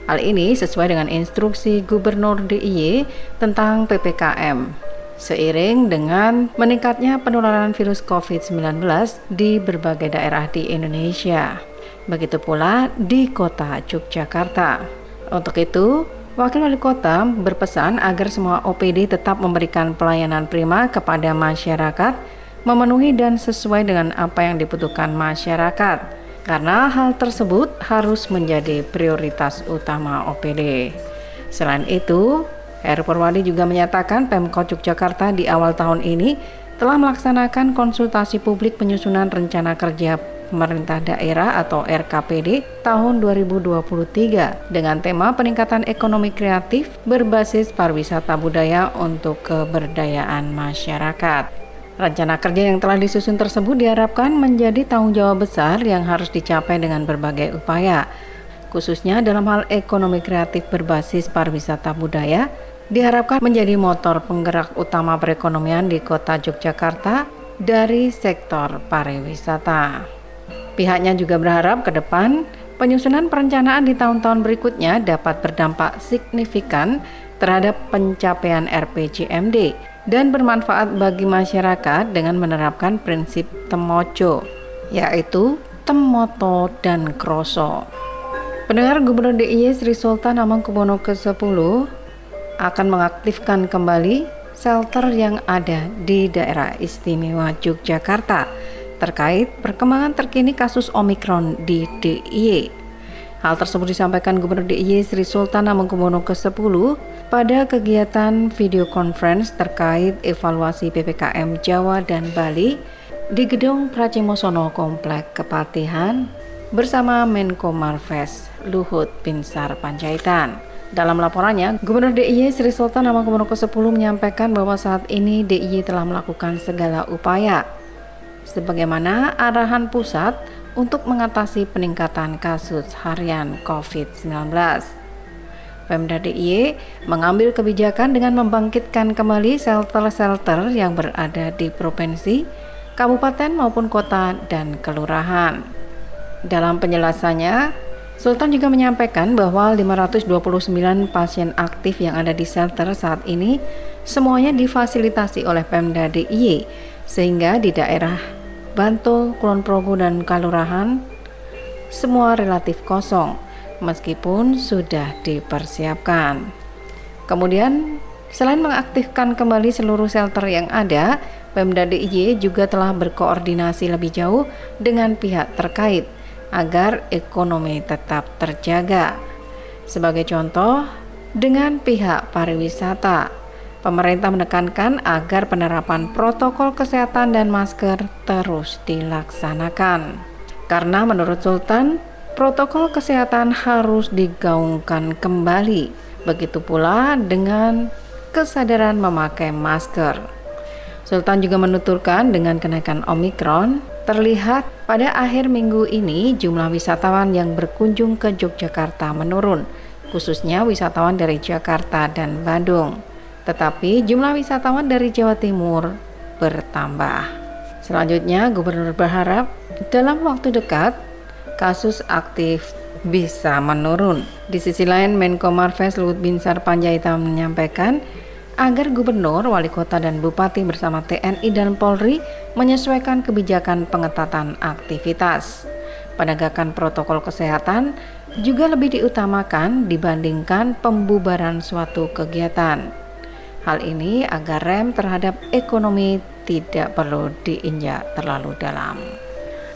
Hal 0.07 0.23
ini 0.23 0.55
sesuai 0.55 0.87
dengan 0.87 1.11
instruksi 1.11 1.83
Gubernur 1.83 2.39
DIY 2.47 3.03
tentang 3.43 3.83
PPKM. 3.91 4.71
Seiring 5.19 5.91
dengan 5.91 6.47
meningkatnya 6.55 7.19
penularan 7.19 7.75
virus 7.75 7.99
COVID-19 7.99 8.87
di 9.27 9.59
berbagai 9.59 10.15
daerah 10.15 10.47
di 10.47 10.71
Indonesia. 10.71 11.59
Begitu 12.07 12.39
pula 12.39 12.87
di 12.95 13.27
kota 13.27 13.83
Yogyakarta. 13.83 14.87
Untuk 15.27 15.59
itu, 15.59 16.07
Wakil 16.39 16.63
Wali 16.63 16.79
Kota 16.79 17.27
berpesan 17.27 17.99
agar 17.99 18.31
semua 18.31 18.63
OPD 18.63 19.11
tetap 19.11 19.43
memberikan 19.43 19.91
pelayanan 19.91 20.47
prima 20.47 20.87
kepada 20.87 21.35
masyarakat, 21.35 22.15
memenuhi 22.63 23.11
dan 23.11 23.35
sesuai 23.35 23.83
dengan 23.83 24.15
apa 24.15 24.45
yang 24.45 24.55
dibutuhkan 24.55 25.11
masyarakat. 25.11 26.16
Karena 26.47 26.87
hal 26.87 27.19
tersebut 27.19 27.75
harus 27.83 28.31
menjadi 28.31 28.79
prioritas 28.79 29.67
utama 29.67 30.23
OPD. 30.31 30.95
Selain 31.51 31.83
itu, 31.91 32.47
Heru 32.87 33.03
Purwadi 33.03 33.43
juga 33.43 33.67
menyatakan 33.67 34.31
Pemkot 34.31 34.71
Yogyakarta 34.71 35.35
di 35.35 35.43
awal 35.51 35.75
tahun 35.75 35.99
ini 36.07 36.39
telah 36.79 36.95
melaksanakan 36.95 37.75
konsultasi 37.75 38.39
publik 38.39 38.79
penyusunan 38.79 39.27
rencana 39.27 39.75
kerja 39.75 40.15
pemerintah 40.47 41.03
daerah 41.03 41.59
atau 41.59 41.83
RKPD 41.83 42.63
tahun 42.79 43.19
2023 43.19 44.71
dengan 44.71 45.03
tema 45.03 45.35
peningkatan 45.35 45.83
ekonomi 45.83 46.31
kreatif 46.31 46.95
berbasis 47.03 47.75
pariwisata 47.75 48.39
budaya 48.39 48.95
untuk 48.95 49.43
keberdayaan 49.43 50.55
masyarakat. 50.55 51.66
Rencana 51.97 52.37
kerja 52.37 52.69
yang 52.69 52.77
telah 52.77 52.93
disusun 52.93 53.41
tersebut 53.41 53.73
diharapkan 53.73 54.29
menjadi 54.29 54.85
tanggung 54.85 55.17
jawab 55.17 55.49
besar 55.49 55.81
yang 55.81 56.05
harus 56.05 56.29
dicapai 56.29 56.77
dengan 56.77 57.09
berbagai 57.09 57.57
upaya, 57.57 58.05
khususnya 58.69 59.25
dalam 59.25 59.49
hal 59.49 59.65
ekonomi 59.73 60.21
kreatif 60.21 60.69
berbasis 60.69 61.25
pariwisata 61.25 61.97
budaya, 61.97 62.53
diharapkan 62.93 63.41
menjadi 63.41 63.73
motor 63.81 64.21
penggerak 64.21 64.77
utama 64.77 65.17
perekonomian 65.17 65.89
di 65.89 65.97
kota 65.97 66.37
Yogyakarta 66.37 67.25
dari 67.57 68.13
sektor 68.13 68.77
pariwisata. 68.85 70.05
Pihaknya 70.77 71.17
juga 71.17 71.41
berharap 71.41 71.81
ke 71.81 71.89
depan 71.97 72.45
penyusunan 72.77 73.25
perencanaan 73.25 73.89
di 73.89 73.97
tahun-tahun 73.97 74.45
berikutnya 74.45 75.01
dapat 75.01 75.41
berdampak 75.41 75.97
signifikan 75.97 77.01
terhadap 77.41 77.73
pencapaian 77.89 78.69
RPJMD 78.69 79.73
dan 80.07 80.31
bermanfaat 80.31 80.95
bagi 80.95 81.27
masyarakat 81.27 82.15
dengan 82.15 82.39
menerapkan 82.39 82.95
prinsip 82.97 83.45
temojo, 83.67 84.41
yaitu 84.89 85.59
temoto 85.83 86.71
dan 86.79 87.11
kroso. 87.19 87.83
Pendengar 88.67 88.99
Gubernur 89.03 89.35
DIY 89.39 89.75
Sri 89.75 89.95
Sultan 89.95 90.39
Hamengkubuwono 90.39 90.99
ke-10 90.99 91.59
akan 92.59 92.87
mengaktifkan 92.91 93.67
kembali 93.71 94.27
shelter 94.57 95.07
yang 95.13 95.39
ada 95.45 95.87
di 96.03 96.27
daerah 96.27 96.75
istimewa 96.81 97.53
Yogyakarta 97.63 98.49
terkait 98.97 99.47
perkembangan 99.61 100.17
terkini 100.17 100.57
kasus 100.57 100.89
Omikron 100.91 101.55
di 101.63 101.85
DIY. 102.01 102.86
Hal 103.37 103.53
tersebut 103.53 103.93
disampaikan 103.93 104.41
Gubernur 104.41 104.65
DIY 104.65 105.05
Sri 105.05 105.21
Sultan 105.21 105.69
Hamengkubuwono 105.69 106.25
ke-10 106.25 106.97
pada 107.29 107.69
kegiatan 107.69 108.49
video 108.49 108.89
conference 108.89 109.53
terkait 109.53 110.17
evaluasi 110.25 110.89
PPKM 110.89 111.61
Jawa 111.61 112.01
dan 112.01 112.33
Bali 112.33 112.81
di 113.29 113.43
Gedung 113.45 113.93
Pracimosono 113.93 114.73
Komplek 114.73 115.37
Kepatihan 115.37 116.25
bersama 116.73 117.29
Menko 117.29 117.69
Marves 117.69 118.49
Luhut 118.65 119.13
Binsar 119.21 119.77
Panjaitan. 119.77 120.57
Dalam 120.89 121.21
laporannya, 121.21 121.77
Gubernur 121.85 122.17
DIY 122.17 122.49
Sri 122.49 122.73
Sultan 122.73 123.05
Hamengkubuwono 123.05 123.45
ke-10 123.45 123.85
menyampaikan 123.93 124.49
bahwa 124.49 124.73
saat 124.81 125.05
ini 125.13 125.45
DIY 125.45 125.85
telah 125.85 126.09
melakukan 126.09 126.57
segala 126.57 127.05
upaya 127.05 127.69
sebagaimana 128.47 129.35
arahan 129.35 129.91
pusat 129.91 130.33
untuk 130.77 131.09
mengatasi 131.09 131.65
peningkatan 131.65 132.37
kasus 132.37 132.85
harian 133.01 133.57
COVID-19. 133.65 134.53
Pemda 135.89 136.21
DIY 136.21 136.77
mengambil 137.09 137.49
kebijakan 137.49 138.13
dengan 138.13 138.37
membangkitkan 138.37 139.17
kembali 139.17 139.57
shelter-shelter 139.57 140.69
yang 140.69 140.93
berada 140.93 141.49
di 141.55 141.73
provinsi, 141.73 142.45
kabupaten 142.93 143.57
maupun 143.57 143.89
kota 143.89 144.37
dan 144.47 144.77
kelurahan. 144.77 145.65
Dalam 146.45 146.77
penjelasannya, 146.77 147.87
Sultan 148.17 148.49
juga 148.49 148.65
menyampaikan 148.65 149.37
bahwa 149.37 149.77
529 149.77 151.05
pasien 151.13 151.53
aktif 151.53 152.01
yang 152.01 152.17
ada 152.17 152.33
di 152.33 152.49
shelter 152.49 152.89
saat 152.97 153.21
ini 153.29 153.61
semuanya 154.09 154.49
difasilitasi 154.49 155.45
oleh 155.45 155.61
Pemda 155.61 156.09
DIY 156.09 156.65
sehingga 157.05 157.61
di 157.61 157.69
daerah 157.69 158.36
Bantul, 158.77 159.33
Kulon 159.41 159.65
Progo, 159.65 159.97
dan 159.97 160.21
Kalurahan 160.21 161.01
semua 161.89 162.37
relatif 162.37 162.85
kosong 162.85 163.33
meskipun 163.81 164.53
sudah 164.53 165.17
dipersiapkan. 165.25 166.45
Kemudian, 167.25 167.97
selain 168.29 168.61
mengaktifkan 168.61 169.33
kembali 169.33 169.73
seluruh 169.73 170.05
shelter 170.05 170.45
yang 170.45 170.69
ada, 170.69 171.17
Pemda 171.57 171.89
DIY 171.89 172.37
juga 172.37 172.69
telah 172.69 172.93
berkoordinasi 172.93 173.89
lebih 173.89 174.13
jauh 174.13 174.45
dengan 174.77 175.17
pihak 175.17 175.57
terkait 175.57 176.05
agar 176.53 177.01
ekonomi 177.09 177.81
tetap 177.81 178.29
terjaga. 178.37 179.17
Sebagai 179.89 180.29
contoh, 180.29 180.85
dengan 181.33 181.81
pihak 181.81 182.29
pariwisata 182.29 183.46
Pemerintah 183.87 184.35
menekankan 184.35 184.99
agar 185.07 185.47
penerapan 185.47 186.11
protokol 186.11 186.75
kesehatan 186.75 187.31
dan 187.31 187.47
masker 187.47 188.11
terus 188.27 188.83
dilaksanakan. 188.83 190.19
Karena 190.67 191.07
menurut 191.07 191.39
Sultan, 191.39 191.95
protokol 192.35 192.91
kesehatan 192.91 193.55
harus 193.55 194.11
digaungkan 194.11 195.15
kembali. 195.15 195.95
Begitu 196.27 196.59
pula 196.59 197.15
dengan 197.15 197.87
kesadaran 198.35 198.99
memakai 198.99 199.55
masker. 199.55 200.19
Sultan 201.07 201.39
juga 201.39 201.55
menuturkan 201.55 202.35
dengan 202.35 202.59
kenaikan 202.59 203.07
Omikron, 203.07 203.79
terlihat 204.03 204.67
pada 204.83 205.15
akhir 205.15 205.47
minggu 205.47 205.87
ini 205.87 206.35
jumlah 206.35 206.75
wisatawan 206.75 207.31
yang 207.31 207.55
berkunjung 207.55 208.19
ke 208.19 208.35
Yogyakarta 208.35 209.15
menurun, 209.15 209.63
khususnya 210.11 210.67
wisatawan 210.67 211.15
dari 211.15 211.39
Jakarta 211.39 212.11
dan 212.11 212.43
Bandung 212.43 213.06
tetapi 213.47 214.03
jumlah 214.03 214.35
wisatawan 214.35 214.91
dari 214.91 215.07
Jawa 215.07 215.39
Timur 215.39 215.95
bertambah. 216.43 217.47
Selanjutnya, 217.79 218.51
Gubernur 218.51 218.91
berharap 218.91 219.47
dalam 219.87 220.19
waktu 220.27 220.51
dekat 220.51 220.91
kasus 221.55 222.03
aktif 222.11 222.75
bisa 223.07 223.63
menurun. 223.63 224.27
Di 224.51 224.59
sisi 224.59 224.83
lain, 224.83 225.15
Menko 225.15 225.47
Marves 225.47 225.95
Luhut 225.95 226.19
Binsar 226.19 226.59
Panjaitan 226.67 227.23
menyampaikan 227.23 228.03
agar 228.59 228.91
gubernur, 228.91 229.47
wali 229.47 229.71
kota, 229.71 230.01
dan 230.01 230.19
bupati 230.19 230.67
bersama 230.67 230.99
TNI 231.05 231.47
dan 231.55 231.79
Polri 231.79 232.19
menyesuaikan 232.59 233.23
kebijakan 233.23 233.87
pengetatan 233.87 234.59
aktivitas. 234.59 235.63
Penegakan 236.19 236.73
protokol 236.73 237.21
kesehatan 237.21 237.93
juga 238.41 238.67
lebih 238.67 238.97
diutamakan 238.97 239.85
dibandingkan 239.85 240.73
pembubaran 240.81 241.61
suatu 241.61 242.09
kegiatan. 242.11 243.06
Hal 243.67 243.83
ini 243.83 244.23
agar 244.23 244.63
rem 244.63 244.95
terhadap 244.95 245.35
ekonomi 245.51 246.23
tidak 246.47 246.95
perlu 246.95 247.27
diinjak 247.43 248.15
terlalu 248.15 248.55
dalam. 248.55 248.95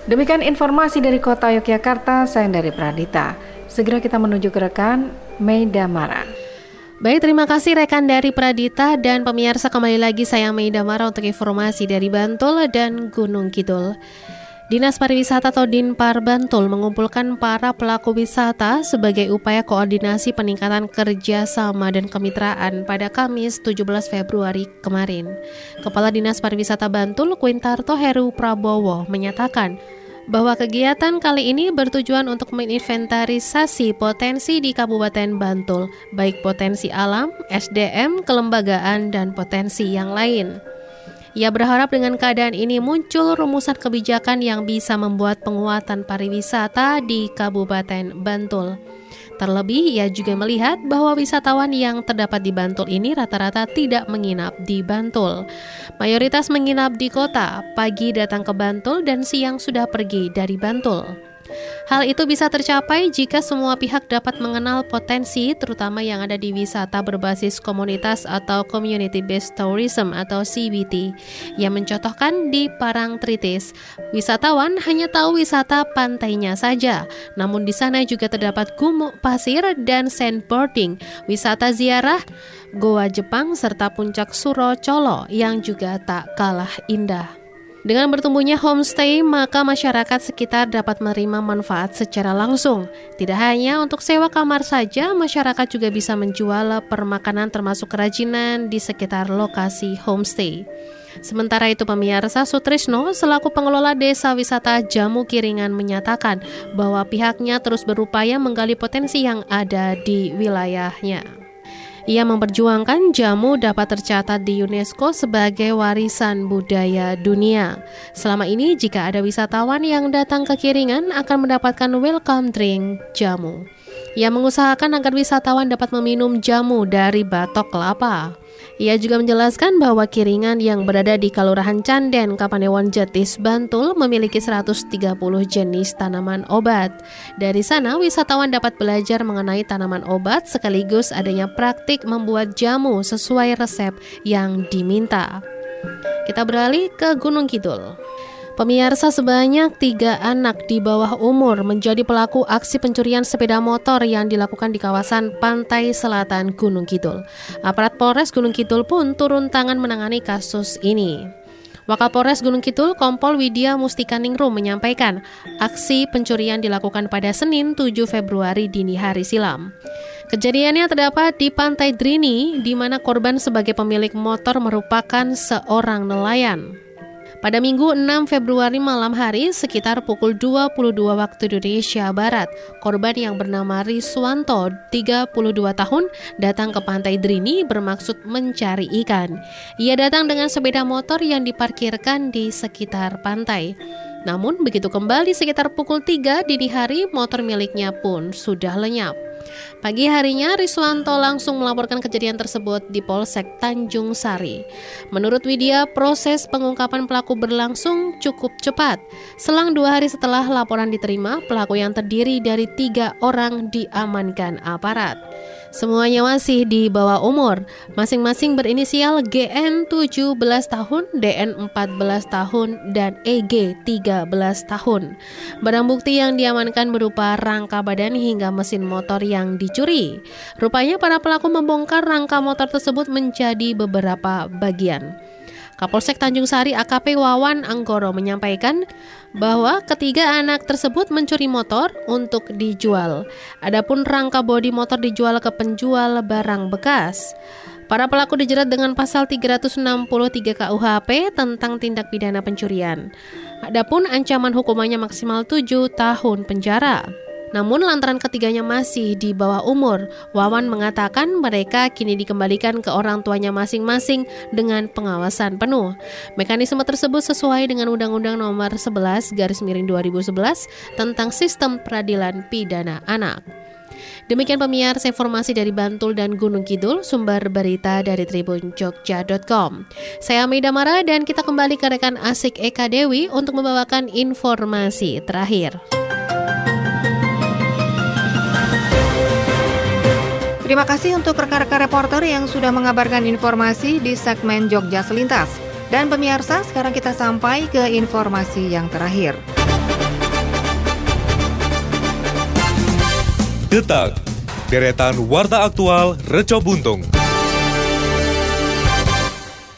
Demikian 0.07 0.39
informasi 0.39 1.03
dari 1.03 1.19
kota 1.19 1.51
Yogyakarta, 1.51 2.23
saya 2.23 2.47
dari 2.47 2.71
Pradita. 2.71 3.35
Segera 3.67 3.99
kita 3.99 4.15
menuju 4.15 4.47
ke 4.47 4.63
rekan 4.63 5.11
Meida 5.43 5.91
Mara. 5.91 6.23
Baik, 7.03 7.19
terima 7.19 7.43
kasih 7.43 7.75
rekan 7.75 8.07
dari 8.07 8.31
Pradita 8.31 8.95
dan 8.95 9.27
pemirsa 9.27 9.67
kembali 9.67 9.99
lagi 9.99 10.23
saya 10.23 10.55
Meida 10.55 10.87
Mara 10.87 11.11
untuk 11.11 11.27
informasi 11.27 11.83
dari 11.83 12.07
Bantul 12.07 12.71
dan 12.71 13.11
Gunung 13.11 13.51
Kidul. 13.51 13.99
Dinas 14.71 14.95
Pariwisata 14.95 15.51
atau 15.51 15.67
Dinpar 15.67 16.23
Bantul 16.23 16.71
mengumpulkan 16.71 17.35
para 17.35 17.75
pelaku 17.75 18.15
wisata 18.15 18.87
sebagai 18.87 19.27
upaya 19.27 19.67
koordinasi 19.67 20.31
peningkatan 20.31 20.87
kerjasama 20.87 21.91
dan 21.91 22.07
kemitraan 22.07 22.87
pada 22.87 23.11
Kamis 23.11 23.59
17 23.67 23.83
Februari 24.07 24.63
kemarin. 24.79 25.27
Kepala 25.83 26.07
Dinas 26.07 26.39
Pariwisata 26.39 26.87
Bantul, 26.87 27.35
Quintarto 27.35 27.99
Heru 27.99 28.31
Prabowo, 28.31 29.03
menyatakan 29.11 29.75
bahwa 30.31 30.55
kegiatan 30.55 31.19
kali 31.19 31.51
ini 31.51 31.67
bertujuan 31.75 32.31
untuk 32.31 32.55
menginventarisasi 32.55 33.91
potensi 33.99 34.63
di 34.63 34.71
Kabupaten 34.71 35.35
Bantul, 35.35 35.91
baik 36.15 36.39
potensi 36.39 36.87
alam, 36.87 37.27
SDM, 37.51 38.23
kelembagaan, 38.23 39.11
dan 39.11 39.35
potensi 39.35 39.91
yang 39.91 40.15
lain. 40.15 40.63
Ia 41.31 41.47
berharap 41.47 41.95
dengan 41.95 42.19
keadaan 42.19 42.51
ini 42.51 42.83
muncul 42.83 43.39
rumusan 43.39 43.79
kebijakan 43.79 44.43
yang 44.43 44.67
bisa 44.67 44.99
membuat 44.99 45.39
penguatan 45.47 46.03
pariwisata 46.03 46.99
di 47.07 47.31
Kabupaten 47.31 48.19
Bantul. 48.19 48.75
Terlebih, 49.39 49.97
ia 49.97 50.05
juga 50.11 50.37
melihat 50.37 50.77
bahwa 50.85 51.17
wisatawan 51.17 51.73
yang 51.73 52.03
terdapat 52.05 52.45
di 52.45 52.53
Bantul 52.53 52.85
ini 52.91 53.15
rata-rata 53.17 53.65
tidak 53.65 54.05
menginap 54.05 54.53
di 54.67 54.83
Bantul. 54.85 55.49
Mayoritas 55.97 56.51
menginap 56.51 56.99
di 56.99 57.09
kota, 57.09 57.65
pagi 57.73 58.13
datang 58.13 58.45
ke 58.45 58.53
Bantul 58.53 59.01
dan 59.01 59.25
siang 59.25 59.57
sudah 59.57 59.89
pergi 59.89 60.29
dari 60.29 60.59
Bantul. 60.59 61.30
Hal 61.89 62.07
itu 62.07 62.23
bisa 62.29 62.47
tercapai 62.47 63.11
jika 63.11 63.43
semua 63.43 63.75
pihak 63.75 64.07
dapat 64.07 64.39
mengenal 64.39 64.85
potensi 64.85 65.51
terutama 65.57 65.99
yang 65.99 66.23
ada 66.23 66.39
di 66.39 66.55
wisata 66.55 67.03
berbasis 67.03 67.59
komunitas 67.59 68.23
atau 68.23 68.63
Community 68.63 69.19
Based 69.19 69.57
Tourism 69.59 70.15
atau 70.15 70.45
CBT 70.45 71.11
yang 71.57 71.75
mencontohkan 71.75 72.53
di 72.53 72.71
Parangtritis. 72.79 73.73
Wisatawan 74.15 74.79
hanya 74.85 75.09
tahu 75.09 75.41
wisata 75.41 75.83
pantainya 75.91 76.53
saja, 76.53 77.09
namun 77.35 77.65
di 77.65 77.73
sana 77.73 78.05
juga 78.05 78.29
terdapat 78.29 78.77
gumuk 78.77 79.19
pasir 79.19 79.63
dan 79.83 80.07
sandboarding, 80.07 81.01
wisata 81.25 81.73
ziarah, 81.73 82.21
goa 82.77 83.11
Jepang 83.11 83.57
serta 83.57 83.91
puncak 83.91 84.31
Suro 84.31 84.77
Colo 84.79 85.27
yang 85.27 85.59
juga 85.59 85.99
tak 85.99 86.31
kalah 86.39 86.71
indah. 86.87 87.40
Dengan 87.81 88.13
bertumbuhnya 88.13 88.61
homestay, 88.61 89.25
maka 89.25 89.65
masyarakat 89.65 90.21
sekitar 90.21 90.69
dapat 90.69 91.01
menerima 91.01 91.41
manfaat 91.41 91.97
secara 91.97 92.29
langsung. 92.29 92.85
Tidak 93.17 93.33
hanya 93.33 93.81
untuk 93.81 94.05
sewa 94.05 94.29
kamar 94.29 94.61
saja, 94.61 95.17
masyarakat 95.17 95.65
juga 95.65 95.89
bisa 95.89 96.13
menjual 96.13 96.85
permakanan 96.85 97.49
termasuk 97.49 97.89
kerajinan 97.89 98.69
di 98.69 98.77
sekitar 98.77 99.33
lokasi 99.33 99.97
homestay. 99.97 100.61
Sementara 101.25 101.73
itu 101.73 101.83
pemirsa 101.83 102.45
Sutrisno 102.47 103.11
selaku 103.17 103.49
pengelola 103.51 103.97
desa 103.97 104.31
wisata 104.37 104.79
Jamu 104.85 105.25
Kiringan 105.27 105.73
menyatakan 105.73 106.39
bahwa 106.77 107.01
pihaknya 107.03 107.59
terus 107.59 107.83
berupaya 107.83 108.37
menggali 108.37 108.77
potensi 108.77 109.25
yang 109.25 109.43
ada 109.49 109.97
di 109.97 110.31
wilayahnya. 110.37 111.50
Ia 112.09 112.25
memperjuangkan 112.25 113.13
jamu 113.13 113.61
dapat 113.61 113.93
tercatat 113.93 114.41
di 114.41 114.65
UNESCO 114.65 115.13
sebagai 115.13 115.77
warisan 115.77 116.49
budaya 116.49 117.13
dunia. 117.13 117.85
Selama 118.17 118.49
ini 118.49 118.73
jika 118.73 119.13
ada 119.13 119.21
wisatawan 119.21 119.85
yang 119.85 120.09
datang 120.09 120.41
ke 120.41 120.57
Kiringan 120.57 121.13
akan 121.13 121.45
mendapatkan 121.45 121.91
welcome 122.01 122.49
drink 122.49 122.97
jamu. 123.13 123.69
Ia 124.11 124.27
mengusahakan 124.27 124.99
agar 124.99 125.15
wisatawan 125.15 125.71
dapat 125.71 125.95
meminum 125.95 126.43
jamu 126.43 126.83
dari 126.83 127.23
batok 127.23 127.71
kelapa. 127.71 128.35
Ia 128.75 128.99
juga 128.99 129.21
menjelaskan 129.21 129.77
bahwa 129.77 130.03
Kiringan 130.03 130.59
yang 130.59 130.83
berada 130.83 131.15
di 131.15 131.29
Kalurahan 131.31 131.79
Canden, 131.85 132.35
Kapanewon 132.35 132.91
Jatis, 132.91 133.37
Bantul 133.39 133.93
memiliki 133.95 134.41
130 134.41 134.91
jenis 135.47 135.95
tanaman 135.95 136.43
obat. 136.51 136.91
Dari 137.37 137.61
sana, 137.63 137.95
wisatawan 137.95 138.51
dapat 138.51 138.75
belajar 138.81 139.23
mengenai 139.23 139.63
tanaman 139.63 140.03
obat 140.09 140.49
sekaligus 140.49 141.13
adanya 141.13 141.47
praktik 141.47 142.03
membuat 142.03 142.57
jamu 142.57 143.05
sesuai 143.05 143.55
resep 143.61 143.95
yang 144.27 144.67
diminta. 144.73 145.39
Kita 146.25 146.43
beralih 146.43 146.89
ke 146.97 147.15
Gunung 147.15 147.45
Kidul. 147.47 147.95
Pemirsa 148.61 149.09
sebanyak 149.09 149.73
tiga 149.81 150.21
anak 150.21 150.69
di 150.69 150.77
bawah 150.77 151.17
umur 151.17 151.65
menjadi 151.65 152.05
pelaku 152.05 152.45
aksi 152.45 152.77
pencurian 152.77 153.25
sepeda 153.25 153.57
motor 153.57 154.05
yang 154.05 154.29
dilakukan 154.29 154.69
di 154.69 154.77
kawasan 154.77 155.33
pantai 155.41 155.89
selatan 155.97 156.53
Gunung 156.53 156.85
Kidul. 156.85 157.25
Aparat 157.65 157.97
Polres 157.97 158.29
Gunung 158.29 158.53
Kidul 158.53 158.85
pun 158.85 159.17
turun 159.17 159.49
tangan 159.49 159.81
menangani 159.81 160.21
kasus 160.21 160.77
ini. 160.85 161.25
Wakapolres 161.89 162.45
Gunung 162.45 162.61
Kidul 162.61 162.93
Kompol 162.93 163.41
Widya 163.41 163.81
Mustika 163.81 164.21
Ningrum 164.21 164.53
menyampaikan 164.53 165.25
aksi 165.57 166.05
pencurian 166.13 166.61
dilakukan 166.61 167.09
pada 167.09 167.33
Senin 167.33 167.73
7 167.73 168.05
Februari 168.05 168.69
dini 168.69 168.93
hari 168.93 169.25
silam. 169.25 169.73
Kejadiannya 170.29 170.85
terdapat 170.85 171.33
di 171.41 171.49
Pantai 171.49 171.97
Drini, 171.97 172.61
di 172.61 172.77
mana 172.77 173.01
korban 173.01 173.41
sebagai 173.41 173.73
pemilik 173.73 174.13
motor 174.13 174.61
merupakan 174.61 175.33
seorang 175.33 176.05
nelayan. 176.05 176.90
Pada 177.41 177.57
Minggu 177.57 177.97
6 177.97 178.29
Februari 178.29 178.77
malam 178.77 179.17
hari 179.17 179.49
sekitar 179.49 180.05
pukul 180.05 180.37
22 180.37 180.93
waktu 181.17 181.49
Indonesia 181.49 182.13
Barat, 182.13 182.45
korban 182.85 183.17
yang 183.17 183.41
bernama 183.41 183.81
Riswanto, 183.81 184.69
32 184.93 185.33
tahun, 185.73 186.05
datang 186.37 186.69
ke 186.69 186.77
pantai 186.85 187.17
Drini 187.17 187.65
bermaksud 187.65 188.29
mencari 188.29 188.85
ikan. 189.01 189.41
Ia 189.81 189.97
datang 189.97 190.29
dengan 190.29 190.53
sepeda 190.53 190.85
motor 190.85 191.17
yang 191.17 191.41
diparkirkan 191.41 192.29
di 192.29 192.53
sekitar 192.53 193.25
pantai. 193.25 193.73
Namun 194.21 194.61
begitu 194.61 194.87
kembali 194.87 195.33
sekitar 195.33 195.73
pukul 195.73 196.05
3 196.05 196.45
dini 196.45 196.69
hari, 196.69 197.09
motor 197.09 197.41
miliknya 197.41 197.89
pun 197.89 198.29
sudah 198.29 198.77
lenyap. 198.77 199.17
Pagi 199.81 200.05
harinya 200.05 200.53
Riswanto 200.53 201.17
langsung 201.17 201.57
melaporkan 201.57 201.97
kejadian 201.97 202.37
tersebut 202.37 202.85
di 202.93 203.01
Polsek 203.01 203.57
Tanjung 203.57 204.13
Sari. 204.13 204.61
Menurut 205.09 205.41
Widya, 205.41 205.89
proses 205.89 206.45
pengungkapan 206.45 207.09
pelaku 207.09 207.33
berlangsung 207.33 208.21
cukup 208.21 208.53
cepat. 208.61 209.01
Selang 209.41 209.73
dua 209.73 209.97
hari 209.97 210.05
setelah 210.05 210.45
laporan 210.45 210.93
diterima, 210.93 211.41
pelaku 211.49 211.81
yang 211.81 211.97
terdiri 211.97 212.37
dari 212.37 212.69
tiga 212.77 213.17
orang 213.25 213.73
diamankan 213.73 214.61
aparat. 214.61 215.17
Semuanya 215.71 216.19
masih 216.19 216.67
di 216.67 216.91
bawah 216.91 217.23
umur, 217.23 217.63
masing-masing 217.95 218.59
berinisial 218.59 219.23
GN 219.23 219.87
17 219.87 220.35
tahun, 220.67 221.03
DN 221.15 221.55
14 221.71 222.27
tahun, 222.27 222.91
dan 222.91 223.15
EG 223.23 223.79
13 223.87 224.27
tahun. 224.67 225.15
Barang 225.63 225.87
bukti 225.87 226.19
yang 226.19 226.35
diamankan 226.35 226.91
berupa 226.91 227.39
rangka 227.39 227.79
badan 227.79 228.19
hingga 228.19 228.51
mesin 228.51 228.83
motor 228.83 229.23
yang 229.23 229.55
dicuri. 229.55 230.19
Rupanya 230.59 230.99
para 230.99 231.23
pelaku 231.23 231.47
membongkar 231.47 232.03
rangka 232.03 232.43
motor 232.43 232.67
tersebut 232.67 233.07
menjadi 233.07 233.71
beberapa 233.71 234.51
bagian. 234.51 235.15
Kapolsek 235.81 236.21
Tanjung 236.21 236.45
Sari 236.45 236.77
AKP 236.77 237.17
Wawan 237.17 237.65
Anggoro 237.65 238.13
menyampaikan 238.13 238.85
bahwa 239.33 239.81
ketiga 239.81 240.37
anak 240.37 240.69
tersebut 240.69 241.09
mencuri 241.09 241.49
motor 241.49 241.89
untuk 242.05 242.53
dijual. 242.53 243.25
Adapun 243.65 244.05
rangka 244.05 244.45
bodi 244.45 244.69
motor 244.69 245.01
dijual 245.01 245.41
ke 245.41 245.49
penjual 245.49 246.21
barang 246.21 246.69
bekas. 246.69 247.33
Para 247.89 248.05
pelaku 248.05 248.37
dijerat 248.37 248.69
dengan 248.69 248.93
pasal 248.93 249.25
363 249.25 250.05
KUHP 250.53 251.33
tentang 251.33 251.81
tindak 251.81 252.13
pidana 252.13 252.45
pencurian. 252.45 253.09
Adapun 253.65 254.05
ancaman 254.05 254.53
hukumannya 254.53 255.01
maksimal 255.01 255.49
7 255.49 255.89
tahun 255.97 256.45
penjara. 256.45 257.09
Namun 257.51 257.83
lantaran 257.83 258.19
ketiganya 258.19 258.63
masih 258.63 259.15
di 259.19 259.35
bawah 259.35 259.63
umur, 259.67 260.07
Wawan 260.31 260.71
mengatakan 260.71 261.39
mereka 261.39 261.91
kini 261.91 262.15
dikembalikan 262.15 262.79
ke 262.79 262.89
orang 262.91 263.23
tuanya 263.23 263.51
masing-masing 263.51 264.23
dengan 264.55 264.87
pengawasan 264.87 265.59
penuh. 265.59 265.95
Mekanisme 266.39 266.79
tersebut 266.83 267.21
sesuai 267.21 267.67
dengan 267.67 267.91
Undang-Undang 267.91 268.39
Nomor 268.39 268.71
11 268.75 269.35
Garis 269.35 269.59
Miring 269.59 269.87
2011 269.87 270.95
tentang 270.95 271.29
Sistem 271.35 271.79
Peradilan 271.83 272.47
Pidana 272.47 273.03
Anak. 273.05 273.43
Demikian 274.31 274.63
pemirsa 274.63 275.11
informasi 275.11 275.51
dari 275.51 275.75
Bantul 275.75 276.15
dan 276.15 276.39
Gunung 276.39 276.63
Kidul, 276.63 277.03
sumber 277.03 277.43
berita 277.51 277.99
dari 277.99 278.23
Tribun 278.23 278.71
Jogja.com. 278.79 279.83
Saya 280.23 280.47
Amida 280.47 280.71
Mara 280.71 281.03
dan 281.03 281.27
kita 281.27 281.43
kembali 281.43 281.75
ke 281.75 281.91
rekan 281.91 282.15
Asik 282.15 282.55
Eka 282.55 282.87
Dewi 282.87 283.27
untuk 283.27 283.59
membawakan 283.59 284.07
informasi 284.07 285.19
terakhir. 285.27 285.75
Terima 290.71 290.87
kasih 290.87 291.19
untuk 291.19 291.35
rekan-rekan 291.35 291.83
reporter 291.83 292.23
yang 292.23 292.47
sudah 292.47 292.71
mengabarkan 292.71 293.27
informasi 293.27 293.99
di 293.99 294.15
segmen 294.15 294.71
Jogja 294.71 295.03
Selintas. 295.03 295.51
Dan 295.91 296.07
pemirsa, 296.07 296.63
sekarang 296.63 296.95
kita 296.95 297.11
sampai 297.11 297.67
ke 297.67 297.91
informasi 297.91 298.71
yang 298.71 298.87
terakhir. 298.87 299.35
Detak, 303.67 304.15
deretan 304.71 305.19
warta 305.27 305.67
aktual 305.67 306.15
Reco 306.31 306.63
Buntung. 306.63 307.03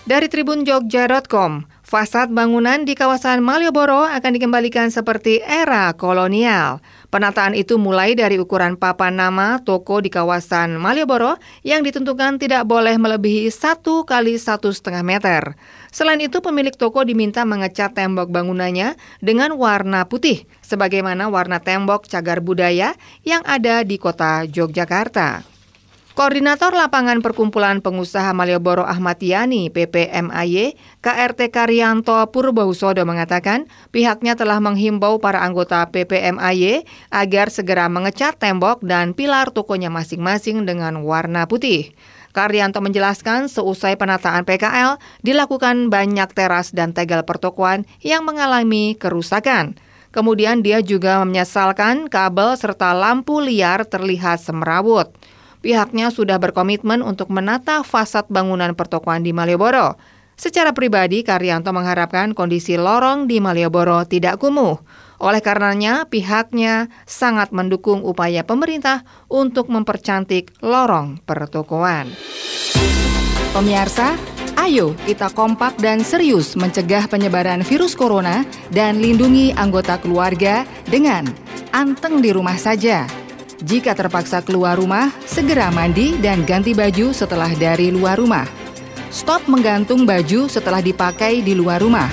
Dari 0.05 0.29
Tribun 0.29 0.61
Jogja.com, 0.61 1.72
fasad 1.93 2.33
bangunan 2.33 2.89
di 2.89 2.97
kawasan 2.97 3.45
Malioboro 3.45 4.01
akan 4.01 4.33
dikembalikan 4.33 4.89
seperti 4.89 5.45
era 5.45 5.93
kolonial. 5.93 6.81
Penataan 7.13 7.53
itu 7.53 7.77
mulai 7.77 8.17
dari 8.17 8.41
ukuran 8.41 8.81
papan 8.81 9.13
nama 9.13 9.61
toko 9.61 10.01
di 10.01 10.09
kawasan 10.09 10.81
Malioboro 10.81 11.37
yang 11.61 11.85
ditentukan 11.85 12.41
tidak 12.41 12.65
boleh 12.65 12.97
melebihi 12.97 13.45
satu 13.53 14.09
kali 14.09 14.41
satu 14.41 14.73
setengah 14.73 15.05
meter. 15.05 15.53
Selain 15.93 16.17
itu, 16.17 16.41
pemilik 16.41 16.73
toko 16.73 17.05
diminta 17.05 17.45
mengecat 17.45 17.93
tembok 17.93 18.33
bangunannya 18.33 18.97
dengan 19.21 19.53
warna 19.53 20.09
putih, 20.09 20.49
sebagaimana 20.65 21.29
warna 21.29 21.61
tembok 21.61 22.09
cagar 22.09 22.41
budaya 22.41 22.97
yang 23.21 23.45
ada 23.45 23.85
di 23.85 24.01
kota 24.01 24.49
Yogyakarta. 24.49 25.52
Koordinator 26.13 26.77
Lapangan 26.77 27.25
Perkumpulan 27.25 27.81
Pengusaha 27.81 28.37
Malioboro 28.37 28.85
Ahmad 28.85 29.17
Yani 29.17 29.73
PPMAY, 29.73 30.77
KRT 31.01 31.49
Karyanto 31.49 32.13
Purbohusodo 32.29 33.01
mengatakan 33.01 33.65
pihaknya 33.89 34.37
telah 34.37 34.61
menghimbau 34.61 35.17
para 35.17 35.41
anggota 35.41 35.89
PPMAY 35.89 36.85
agar 37.09 37.49
segera 37.49 37.89
mengecat 37.89 38.37
tembok 38.37 38.85
dan 38.85 39.17
pilar 39.17 39.49
tokonya 39.49 39.89
masing-masing 39.89 40.69
dengan 40.69 41.01
warna 41.01 41.49
putih. 41.49 41.97
Karyanto 42.29 42.77
menjelaskan 42.77 43.49
seusai 43.49 43.97
penataan 43.97 44.45
PKL 44.45 45.01
dilakukan 45.25 45.89
banyak 45.89 46.29
teras 46.37 46.77
dan 46.77 46.93
tegel 46.93 47.25
pertokoan 47.25 47.89
yang 48.05 48.21
mengalami 48.21 48.93
kerusakan. 49.01 49.81
Kemudian 50.13 50.61
dia 50.61 50.77
juga 50.85 51.25
menyesalkan 51.25 52.05
kabel 52.05 52.53
serta 52.53 52.93
lampu 52.93 53.41
liar 53.41 53.81
terlihat 53.81 54.37
semerawut. 54.45 55.09
Pihaknya 55.63 56.11
sudah 56.11 56.43
berkomitmen 56.43 56.99
untuk 56.99 57.31
menata 57.31 57.87
fasad 57.87 58.27
bangunan 58.27 58.75
pertokoan 58.75 59.23
di 59.23 59.31
Malioboro. 59.31 59.95
Secara 60.35 60.75
pribadi, 60.75 61.23
Karyanto 61.23 61.71
mengharapkan 61.71 62.35
kondisi 62.35 62.75
lorong 62.75 63.31
di 63.31 63.39
Malioboro 63.39 64.03
tidak 64.03 64.43
kumuh. 64.43 64.83
Oleh 65.23 65.39
karenanya, 65.39 66.03
pihaknya 66.11 66.91
sangat 67.07 67.55
mendukung 67.55 68.03
upaya 68.03 68.43
pemerintah 68.43 69.07
untuk 69.31 69.71
mempercantik 69.71 70.51
lorong 70.59 71.23
pertokoan. 71.23 72.11
Pemirsa, 73.55 74.19
ayo 74.59 74.91
kita 75.07 75.31
kompak 75.31 75.79
dan 75.79 76.03
serius 76.03 76.59
mencegah 76.59 77.07
penyebaran 77.07 77.63
virus 77.63 77.95
corona 77.95 78.43
dan 78.75 78.99
lindungi 78.99 79.55
anggota 79.55 79.95
keluarga 79.95 80.67
dengan 80.91 81.23
anteng 81.71 82.19
di 82.19 82.35
rumah 82.35 82.59
saja. 82.59 83.22
Jika 83.63 83.95
terpaksa 83.95 84.43
keluar 84.43 84.75
rumah, 84.75 85.09
segera 85.23 85.71
mandi 85.71 86.19
dan 86.19 86.43
ganti 86.43 86.75
baju 86.75 87.15
setelah 87.15 87.49
dari 87.55 87.89
luar 87.89 88.19
rumah. 88.19 88.45
Stop 89.09 89.47
menggantung 89.47 90.03
baju 90.03 90.51
setelah 90.51 90.83
dipakai 90.83 91.39
di 91.39 91.53
luar 91.53 91.79
rumah 91.79 92.09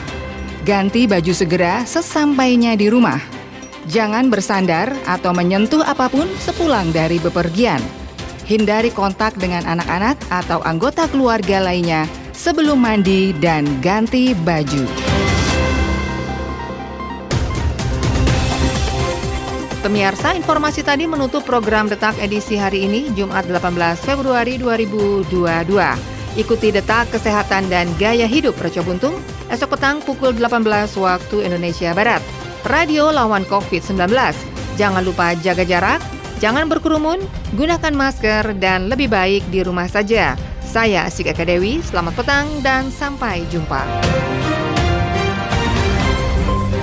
Ganti 0.60 1.08
baju 1.08 1.32
segera 1.32 1.88
sesampainya 1.88 2.76
di 2.76 2.92
rumah. 2.92 3.16
Jangan 3.88 4.28
bersandar 4.28 4.92
atau 5.08 5.32
menyentuh 5.32 5.80
apa 5.80 6.12
pun 6.12 6.28
sepulang 6.36 6.92
dari 6.92 7.16
bepergian. 7.16 7.80
Hindari 8.44 8.92
kontak 8.92 9.40
dengan 9.40 9.64
anak-anak 9.64 10.20
atau 10.28 10.60
anggota 10.68 11.08
keluarga 11.08 11.64
lainnya 11.64 12.04
sebelum 12.36 12.76
mandi 12.76 13.32
dan 13.40 13.64
ganti 13.80 14.36
baju. 14.36 14.84
Pemirsa, 19.80 20.36
informasi 20.36 20.84
tadi 20.84 21.08
menutup 21.08 21.40
program 21.40 21.88
Detak 21.88 22.12
edisi 22.20 22.60
hari 22.60 22.84
ini, 22.84 23.08
Jumat 23.16 23.48
18 23.48 23.96
Februari 24.04 24.60
2022. 24.60 25.24
Ikuti 26.36 26.68
detak 26.68 27.08
kesehatan 27.08 27.72
dan 27.72 27.88
gaya 27.96 28.28
hidup 28.28 28.60
Reco 28.60 28.84
Buntung 28.84 29.16
esok 29.48 29.80
petang 29.80 30.04
pukul 30.04 30.36
18 30.36 30.68
waktu 31.00 31.48
Indonesia 31.48 31.96
Barat. 31.96 32.20
Radio 32.68 33.08
lawan 33.08 33.48
COVID-19. 33.48 34.12
Jangan 34.76 35.00
lupa 35.00 35.32
jaga 35.40 35.64
jarak, 35.64 36.04
jangan 36.44 36.68
berkerumun, 36.68 37.24
gunakan 37.56 37.96
masker, 37.96 38.52
dan 38.60 38.92
lebih 38.92 39.08
baik 39.08 39.48
di 39.48 39.64
rumah 39.64 39.88
saja. 39.88 40.36
Saya 40.60 41.08
Asik 41.08 41.32
Eka 41.32 41.48
Dewi, 41.48 41.80
selamat 41.80 42.20
petang 42.20 42.46
dan 42.60 42.92
sampai 42.92 43.48
jumpa. 43.48 43.88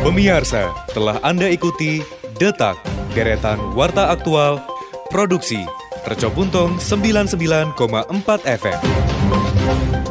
Pemirsa, 0.01 0.73
telah 0.97 1.21
Anda 1.21 1.51
ikuti 1.51 2.16
Detak, 2.38 2.78
deretan 3.17 3.58
Warta 3.73 4.13
Aktual, 4.13 4.62
Produksi, 5.10 5.65
Tercobuntung 6.06 6.78
99,4 6.78 7.73
FM. 8.45 10.07